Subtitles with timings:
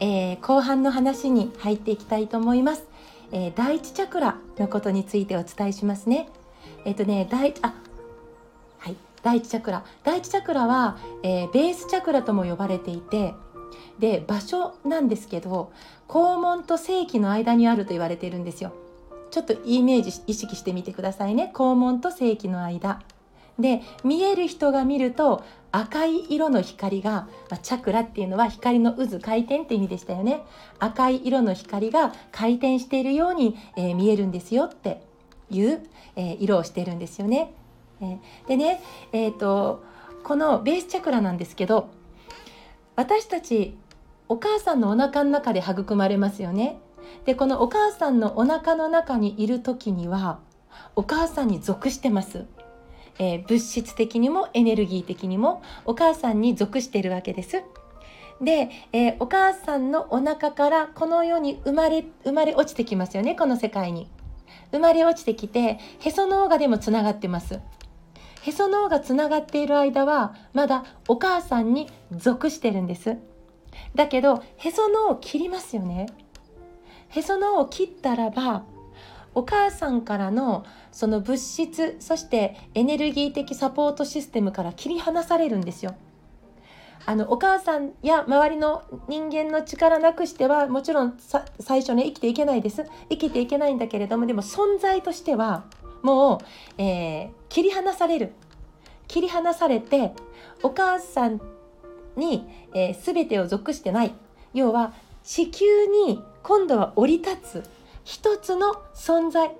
[0.00, 2.84] えー、後半の話に入っていきたいと思います、
[3.32, 6.30] えー、第一チャクラのことについてお伝えしますね。
[6.86, 7.74] えっ、ー、とね第あ
[8.78, 8.96] はい。
[9.22, 9.84] 第一チャクラ。
[10.04, 13.34] 第一チャクラは、えベースチャクラとも呼ばれていて
[13.98, 15.70] で場所なんですけど
[16.08, 18.72] 肛門と性器の間にあると言われているんですよ。
[19.30, 21.52] ちょっとイメージ意識してみてくださいね。
[21.54, 23.02] 肛門と性器の間。
[23.58, 30.42] で見える人が見ると赤い色の光が、まあ、チャクラっていうのは光の渦回転って意味でしたよね
[30.78, 35.02] 赤い色の光が回転しているように、えー、見えるんですよって
[35.50, 35.82] いう、
[36.16, 37.52] えー、色をしているんですよね。
[38.00, 39.84] えー、でね、えーと、
[40.24, 41.88] このベースチャクラなんですけど
[42.96, 43.76] 私たち
[44.28, 46.78] お母さんのお腹の中で育まれますよね。
[47.24, 50.38] でこのお母さんのお腹の中にいる時には
[50.96, 52.46] お母さんに属してます。
[53.18, 57.62] えー、物質的にもエネルギー的にもお母さんに属しているわけです。
[58.40, 64.10] で、えー、お母さんのお腹からこの世に生まれ生まれ落ちてきますよねこの世界に。
[64.72, 67.60] 生まれ落ちてきてへその緒がでもつながってます。
[68.42, 73.16] へその緒がつながっている間はまだお母さんに属してるんです。
[73.94, 76.06] だけどへその緒を切りますよね。
[77.08, 78.64] へその緒を切ったらば
[79.34, 85.94] お母さんからのその物質そしてエネルギー的サポートシステムから切り離されるんですよ。
[87.04, 91.14] あのお母さんや周りの人間の力なくしてはもちろん
[91.58, 92.84] 最初ね生きていけないです。
[93.08, 95.64] 生きていけないんだけれどもでも存在としては
[96.02, 96.38] もう、
[96.78, 98.32] えー、切り離される。
[99.08, 100.12] 切り離されて
[100.62, 101.40] お母さん
[102.16, 104.14] に、えー、全てを属してない。
[104.54, 104.92] 要は
[105.24, 107.81] 地球に今度は降り立つ。
[108.04, 109.50] 一つの存在、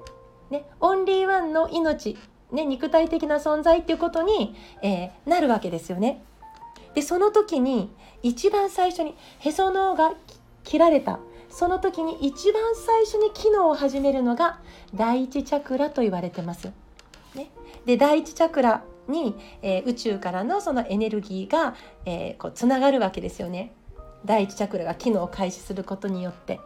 [0.50, 2.16] ね、オンリーワンの命、
[2.50, 6.22] ね、肉体的な存在っていうことに、えー、なるわけですよね。
[6.94, 7.90] でその時に
[8.22, 10.12] 一番最初にへその緒が
[10.62, 14.61] 切られたその時に一番最初に機能を始めるのが
[14.94, 16.72] 第一チャクラと言われてます。
[17.34, 17.50] ね、
[17.86, 21.74] で第一チャクラに、えー、宇宙からのそのエネルギーが、
[22.05, 23.72] えー、こうつながるわけですよね。
[24.24, 26.61] 第一チャクラが機能を開始することによって。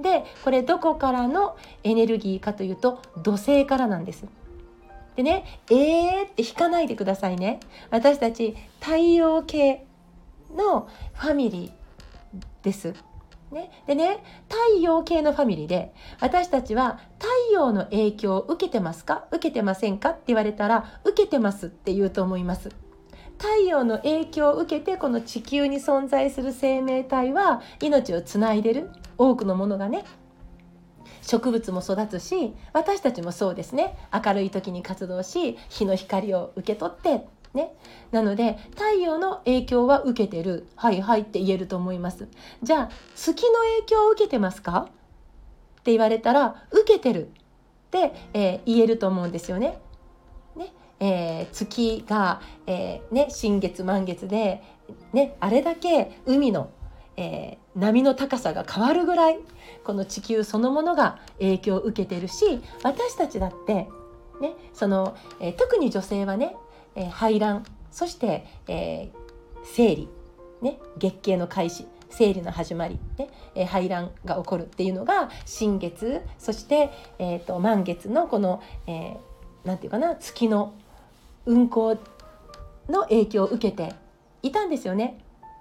[0.00, 4.26] でこれどこからのエネルギーかというと土星からなんです。
[5.16, 7.60] でねえーって引かないでくださいね。
[7.90, 9.86] 私たち太陽系
[10.56, 12.94] のファミリーです。
[13.50, 19.26] ね、でね太陽系のファミリーで私たちは太陽の影響を受けてますか？
[19.30, 20.10] 受けてませんか？
[20.10, 22.70] って言われたら受けてますって言うと思います。
[23.42, 30.04] 太陽の影響を受けてこの地球に存在する生命体は命をつないでる多くのものがね
[31.22, 33.98] 植物も育つし私たちもそうですね。
[34.12, 37.74] 明るい時に活動し日の光を受け取ってね、
[38.12, 40.68] なので太陽の影響は受けてる。
[40.76, 42.28] はいはいって言えると思います。
[42.62, 44.88] じゃあ月の影響を受けてますか？
[45.80, 47.26] って言われたら受けてる。
[47.26, 47.30] っ
[47.90, 49.78] て、えー、言えると思うんですよね。
[51.02, 54.62] えー、月が、えー、ね、新月満月で、
[55.12, 56.70] ね、あれだけ海の、
[57.16, 59.40] えー、波の高さが変わるぐらい
[59.82, 63.88] この地球そのものが影響を受けてるし私たちだって、
[64.40, 66.54] ねそのえ特に女性はね、
[66.94, 69.10] え排卵そして、え
[69.64, 70.08] 生理、
[70.60, 80.74] ね、月経の開始生理の始まり、ねえ排卵が起こるっていうのが新月そして、えーと、満月のこの、えー、なんていうかな月の
[81.46, 81.98] 運行
[82.88, 83.94] の影響を受けて
[84.42, 85.18] いたんですよね。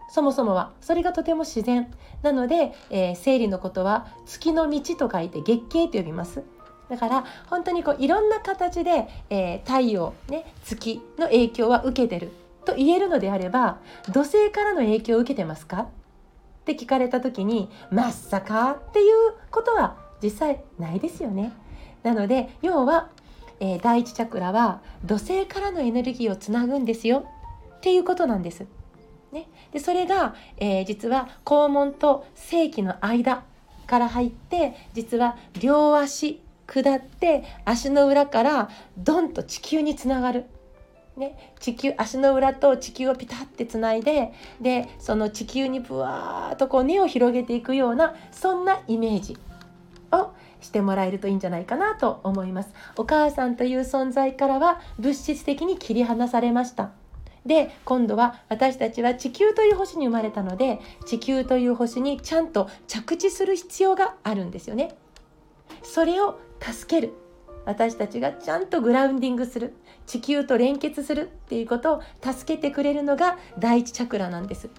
[0.10, 0.72] そもそもは。
[0.82, 1.94] それがとても自然。
[2.22, 6.44] なので、えー、生理のことは月の道と書いて月経と呼びます。
[6.90, 12.32] だから本当にこういろんな形で、えー、太陽、ね、月の影響は受けてる。
[12.66, 13.80] と言えるのであれば
[14.12, 15.84] 土星からの影響を受けてますか？
[15.84, 15.88] っ
[16.66, 21.54] て聞かれた時にまっさかっていうことは実際ないですよね。
[22.04, 23.10] なので要は
[23.62, 27.26] えー、第一チャクラは土星からのエネルギーをつなぐんですよ
[27.78, 28.66] っていうことなんです。
[29.32, 33.46] ね、でそれが、えー、実は肛門と性器の間
[33.88, 40.46] から入って実は両足下って足の裏からドンと地球につながる。
[41.18, 44.32] ね、地球足の裏と地球をピタッてつないで
[44.62, 49.38] でその地球にぶわーっとこう根を広げていくようなそんなイメージ
[50.14, 52.70] をしてもらえるといいんじゃないかなと思います。
[52.96, 56.92] お母さんという存在からは物質的に切り離されました。
[57.46, 64.96] で今度は私たちは地球という星に生まれたので地球という星にちゃんと着地する必要があるんですよね。
[65.84, 67.14] それを助ける。
[67.66, 69.74] 私たちがちゃんとグラウンディングする。
[70.06, 74.70] 地球と連結するっていうことを助けてくれるのが第一チャクラなんです。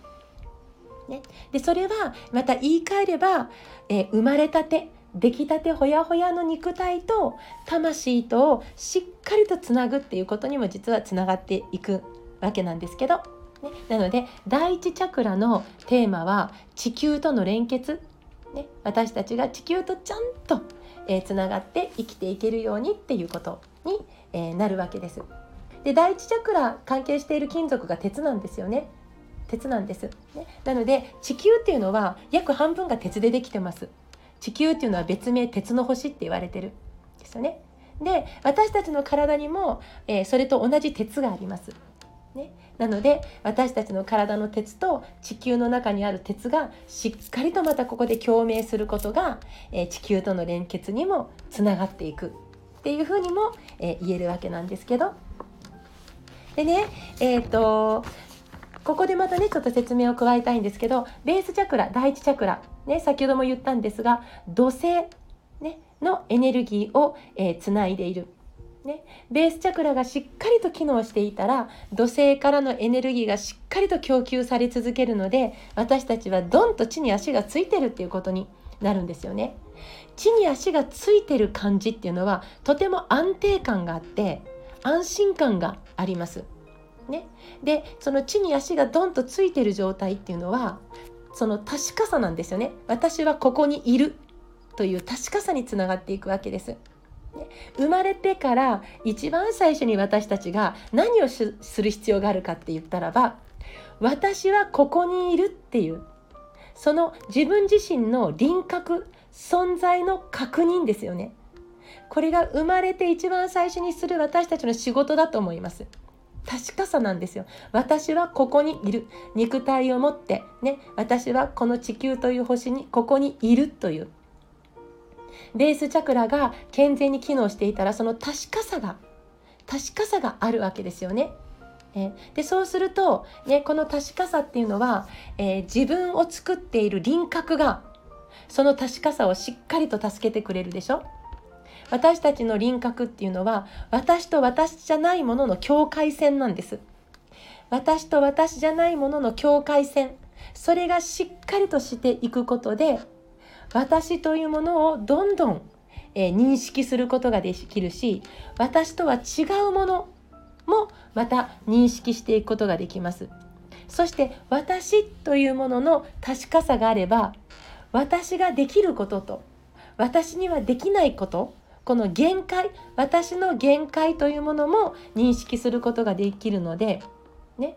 [1.09, 3.51] ね、でそれはまた言い換えれば、
[3.89, 4.91] えー、生まれたて。
[5.15, 12.03] 出来たてほやほやの肉体と魂とをしっかりとつなぐっていうことにも実はつながっていく
[12.41, 13.23] わけなんですけど、ね、
[13.89, 18.01] なので第一チャクラのテーマは地球との連結、
[18.55, 20.63] ね、私たちが地球とちゃんと
[21.07, 23.99] えー、つながって生きていけるようにっていうことに、
[24.33, 25.23] えー、なるわけです。
[25.85, 28.89] で第一チャクラ関係している金属が鉄なんですよね。
[29.49, 33.91] 鉄なんです、ね、なので地球っていうのは約半分が鉄でできてます
[34.43, 36.73] 地球っていうのは別名鉄の星って言われてる。
[37.21, 37.63] ですよね。
[38.01, 41.71] で私たちの体にも、えー、それと同じ鉄があります。
[42.35, 49.39] ね、なので私たちの体の鉄と地球の中にある鉄がしっかりとまたここで共鳴することが、
[49.71, 52.33] えー、地球との連結にもつながっていく。
[52.81, 55.13] っていうふうにも、えー、言えるわけなんですけど。
[56.57, 56.87] でね
[57.21, 58.05] えっ、ー、と
[58.85, 64.87] ここでまたねちょっと説明を加えたいんですけどベースチャクラ第一チャクラ、ね、先ほども言ったんですが土星、
[65.61, 68.27] ね、のエネルギーを、えー、つないでいる。
[68.85, 78.49] ね、ベースチャクラがしっかりと機能していたら土星からのエネルギーがしっかりと供給され続けるので私たちはドンと地に足がついてるっていうことに
[78.81, 79.57] なるんですよね。
[80.17, 84.43] 地に足がついてる感じっていうのはとても安定感があって
[84.83, 86.43] 安心感があります。
[87.09, 87.27] ね、
[87.63, 90.79] でその地に足がドンとついてる状態っていうのは
[91.35, 92.73] その確かさなんですよね。
[92.87, 94.15] 私はここにいる
[94.77, 96.77] という確かさにつながっていくわけです。
[97.77, 103.37] 生まれてから一番最初に私たちが何をする必要があるかって言ったらば
[104.01, 106.03] 私はここにいるっていう
[106.75, 111.33] その自分自身の輪郭存在の確認ですよね
[112.09, 115.87] これが生まれて一番最初にする私たちの仕事だと思います
[116.47, 117.47] 確かさなんですよ。
[117.73, 119.07] 私はここにいる。
[119.35, 120.79] 肉体を持ってね。
[120.97, 124.09] 私はこの地球という星にここにいるという。
[125.55, 128.97] ベースチャクラが健全に機能していたらその確かさが
[129.67, 131.31] 確かさがあるわけですよね。
[131.95, 135.07] えでそうすると、ね、この確かさっていうのは、
[135.37, 137.83] えー、自分を作っている輪郭が
[138.49, 141.03] その確かさをしっかりと助けてくれるでしょ。
[141.91, 146.79] 私たちの輪郭っていうのは私と私じゃないものの境界線なんです。
[147.73, 150.11] 私と私じゃないものの境界線
[150.53, 153.01] それがしっかりとしていくことで
[153.73, 155.63] 私というものをどんどん、
[156.15, 158.23] えー、認識することができるし
[158.59, 160.09] 私とは違うもの
[160.67, 163.31] もまた認識していくことができます
[163.89, 167.33] そして私というものの確かさがあれば
[167.91, 169.43] 私ができることと
[169.97, 177.03] 私にはできないことこの限界私の限界というものも認識することができるので
[177.59, 177.77] ね、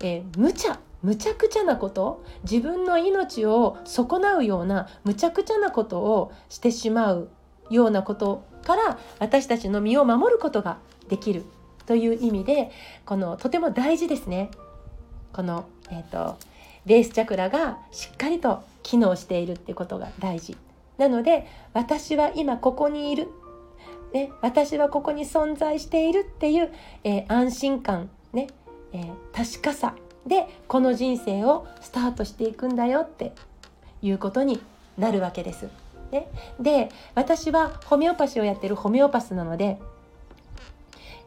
[0.00, 7.28] えー、無茶むちゃくちゃなこと自分の命を損なうようなむちゃくちゃなことをしてしまう
[7.68, 11.44] ようなことから私たちの身を守ることができる
[11.84, 12.70] という意味で
[13.04, 14.50] このとても大事ですね。
[15.34, 16.38] この、えーと、
[16.86, 20.56] ベースチャクラがしっかりと機能しているっていうことが大事。
[20.98, 23.28] なので私は今ここにいる、
[24.12, 28.48] ね、私はここに存在しているっていう、えー、安心感、ね
[28.92, 29.94] えー、確かさ
[30.26, 33.32] でこの人生をスタートしていくんだよって
[34.02, 34.60] いうことに
[34.96, 35.68] なるわけです。
[36.12, 36.28] ね、
[36.60, 39.80] で私はホメオパシーをやってるホメオパスなので、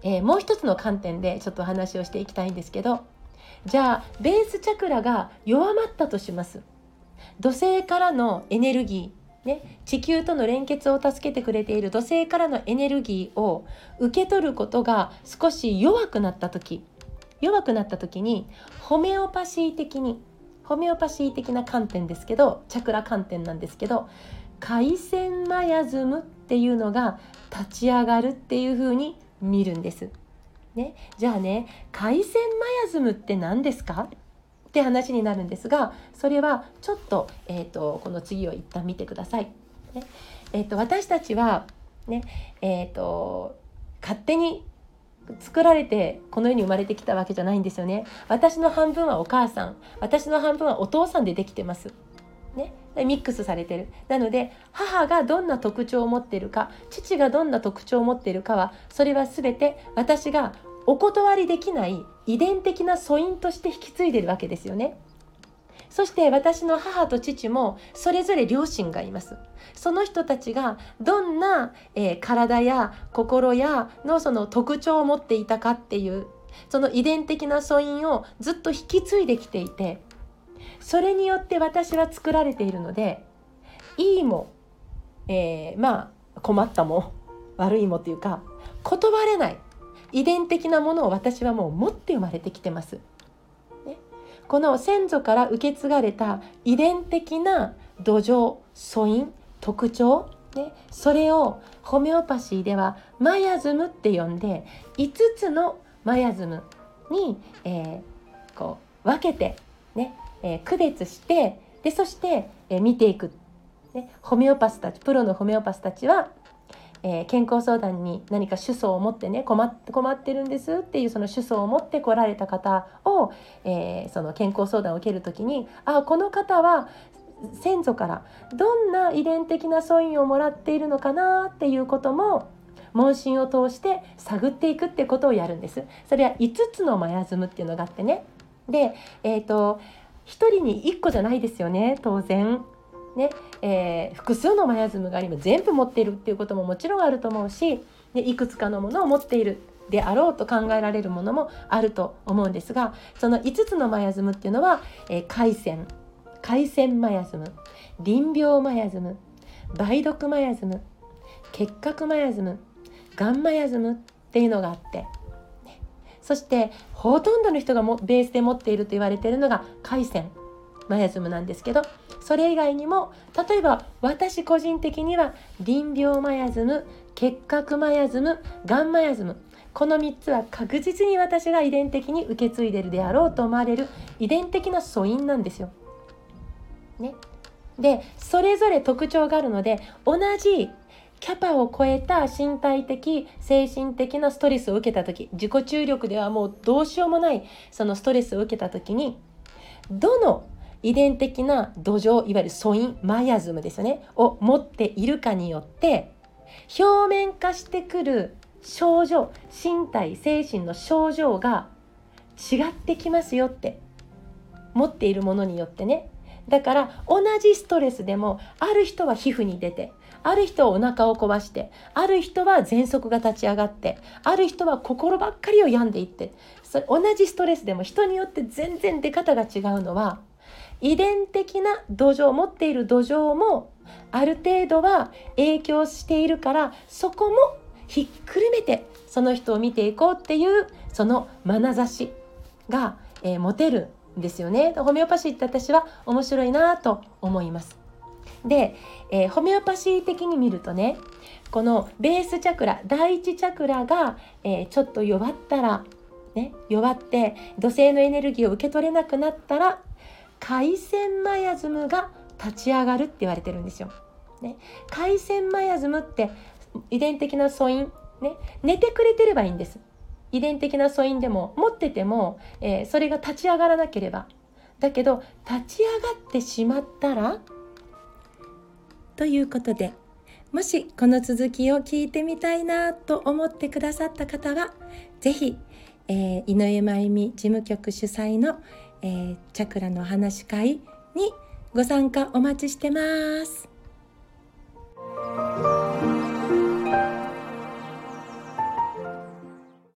[0.02, 3.02] えー、もう一つの観点でちょっとお話をしていきたいんですけど
[3.66, 6.62] じゃあベースチャクラが弱まったとします。
[7.40, 13.66] 土星からのエネルギーね、地球との連結を助けてくれている土星からのエネルギーを
[14.00, 16.84] 受け取ることが少し弱くなった時
[17.40, 18.50] 弱くなった時に
[18.82, 20.20] ホメオパシー的に
[20.64, 24.10] ホメオパシー的な観点ですけどチャクラ観点なんですけど
[24.60, 27.20] 回線マヤズムっていうのが
[27.52, 30.10] 立ち上がるっていう風に見るんです。
[30.76, 34.10] ね、じゃあね回線マヤズムって何ですか？
[34.78, 39.48] って話になるんですがそれはちょっと,、えーと、この次を一旦見てください。
[39.96, 40.04] ね。
[40.54, 41.66] えーと、私たちは
[42.08, 42.24] ね
[42.62, 43.56] えーと
[44.02, 44.64] 勝手に
[45.40, 48.06] 作られてこの世に生まれてきたわけじゃないんですよね。
[48.28, 49.76] 私の半分はお母さん。
[50.00, 51.92] 私の半分はお父さんでできてます。
[52.56, 52.72] ね。
[53.04, 53.88] ミックスされてる。
[54.08, 60.54] なので母がどんな特徴を持ってるか父がどんな特徴を持ってるかはそれは全て私が
[60.88, 64.98] お断りできない遺伝的な素因として引き継いでるわけですよね。
[65.90, 69.36] そして私の母と父もそれぞれ両親がいます。
[69.74, 76.28] その人たちがどんな、えー、体や心やのその特徴を持っていたかっていう
[76.70, 80.02] その遺伝的な素因をずっと引き継いできていて
[80.80, 83.24] それによって私は作られているので
[83.98, 84.52] いいも、
[85.28, 87.14] えー、まあ困ったも
[87.58, 88.42] 悪いもというか
[88.84, 89.58] 断れない。
[90.12, 93.00] 遺伝的なものを私はもう持って生まれてきてます。
[93.86, 93.98] ね、
[94.48, 104.66] この先祖から受け継がれた遺伝的な土壌素因特徴、ね、それをホメオパシーではマヤズムって呼んで
[104.98, 106.64] 5つのマヤズム
[107.12, 108.02] に、えー、
[108.56, 109.56] こう分けて、
[109.96, 110.14] ね。
[110.44, 113.32] えー、区別してでそして、えー、見ていく、
[113.94, 116.30] ね、ホメオパスたちプロのホメオパスたちは
[117.04, 123.32] えー、健康相談に何か主訴を持ってね困って困ってるんですっていうその主訴を持って来られた方を、
[123.64, 126.90] えー、その健康相談を受ける時にあこの方は
[127.62, 128.26] 先祖から
[128.56, 132.50] どんな遺伝的な素因をもらっているのかなっていうことも
[132.94, 135.84] 問診を通して探っていくってことをやるんです。
[136.10, 138.26] それは5つのマヤズムっていうのがあってね。
[138.68, 139.80] で、えっ、ー、と
[140.26, 142.62] 1人に1個じゃないですよね当然。
[143.18, 143.32] ね
[143.64, 147.84] えー、複数のマヤズムがあり全部持っているっていうことももちろんあると思うし
[148.14, 149.60] でいくつかのものを持っている
[149.90, 155.88] であろうと考えられるものもあると思うんですがその5つのマヤズムっていうのは、えー、海鮮
[156.42, 157.52] 海鮮マヤズム
[158.00, 159.18] 臨病マヤズム
[159.74, 160.82] 梅毒マヤズム
[161.52, 162.60] 結核マヤズム
[163.16, 163.96] ガンマヤズムっ
[164.32, 165.06] ていうのがあって、
[166.22, 170.30] そしてほとんどの人がもベースで持っていると言われているのが海鮮
[170.88, 171.82] マヤズムなんですけど
[172.22, 173.14] それ以外にも
[173.50, 179.38] 例えば私個人的には臨病マヤズム結核マヤズムガンマヤズム
[179.74, 183.88] この3つは確実に私が遺伝的に受け継いでるであろうと思われる
[184.20, 185.70] 遺伝的な素因なんですよ。
[187.00, 187.14] ね、
[187.78, 190.72] でそれぞれ特徴があるので同じ
[191.20, 199.20] キャパを超えた身体的精神的なストレスを受けた時自己注力ではもうどうしようもないそのストレスを受けた時に
[199.90, 200.48] どの
[200.84, 206.12] 遺伝的な土壌いわゆる素因マヤズムですよねを持っているかによって
[206.80, 211.70] 表面化してくる症状身体精神の症状が
[212.52, 213.80] 違ってきますよって
[214.74, 216.10] 持っているものによってね。
[216.48, 219.92] だから同じストレスでもある人は皮膚に出て
[220.24, 230.20] ある人はお腹を壊してある人は喘息が立ち上がってある人は心ばっかりを病んでいってそれ同じストレスでも人によって全然出方が違うのは
[230.82, 233.72] 遺伝的な土壌持っている土壌も
[234.12, 237.58] ある程度は影響しているからそこも
[237.88, 242.12] ひっくるめてその人を見ていこうっていうその眼差し
[242.70, 244.74] が、えー、持てるんですよね。
[244.76, 247.78] ホメオパシーって私は面白いなと思います。
[248.46, 248.76] で、
[249.12, 250.98] えー、ホメオパシー的に見るとね
[251.52, 255.84] このベースチャクラ第一チャクラが、えー、ちょっと弱ったら、
[256.36, 259.80] ね、弱って土星のエネルギーを受け取れなくなったら
[260.40, 262.10] 海鮮マヤズムが
[262.44, 263.92] 立ち上がるって言われてるんですよ。
[264.42, 264.56] ね、
[264.90, 266.30] 海鮮マヤズムって
[266.92, 267.92] 遺伝的な素因、
[268.22, 269.80] ね、寝てくれてればいいんです。
[270.32, 274.28] 遺伝的な素因でも持ってても、えー、それが立ち上がらなければ
[274.80, 277.40] だけど立ち上がってしまったら
[279.16, 279.94] ということで
[280.52, 284.74] もしこの続きを聞いてみたいなと思ってくださった方は
[285.22, 285.58] 是非、
[286.08, 288.60] えー、井上真由美事務局主催の
[289.02, 290.80] 「えー、チャクラの話し会
[291.16, 291.32] に
[291.74, 293.00] ご参加お待ちしてま
[293.46, 293.70] す。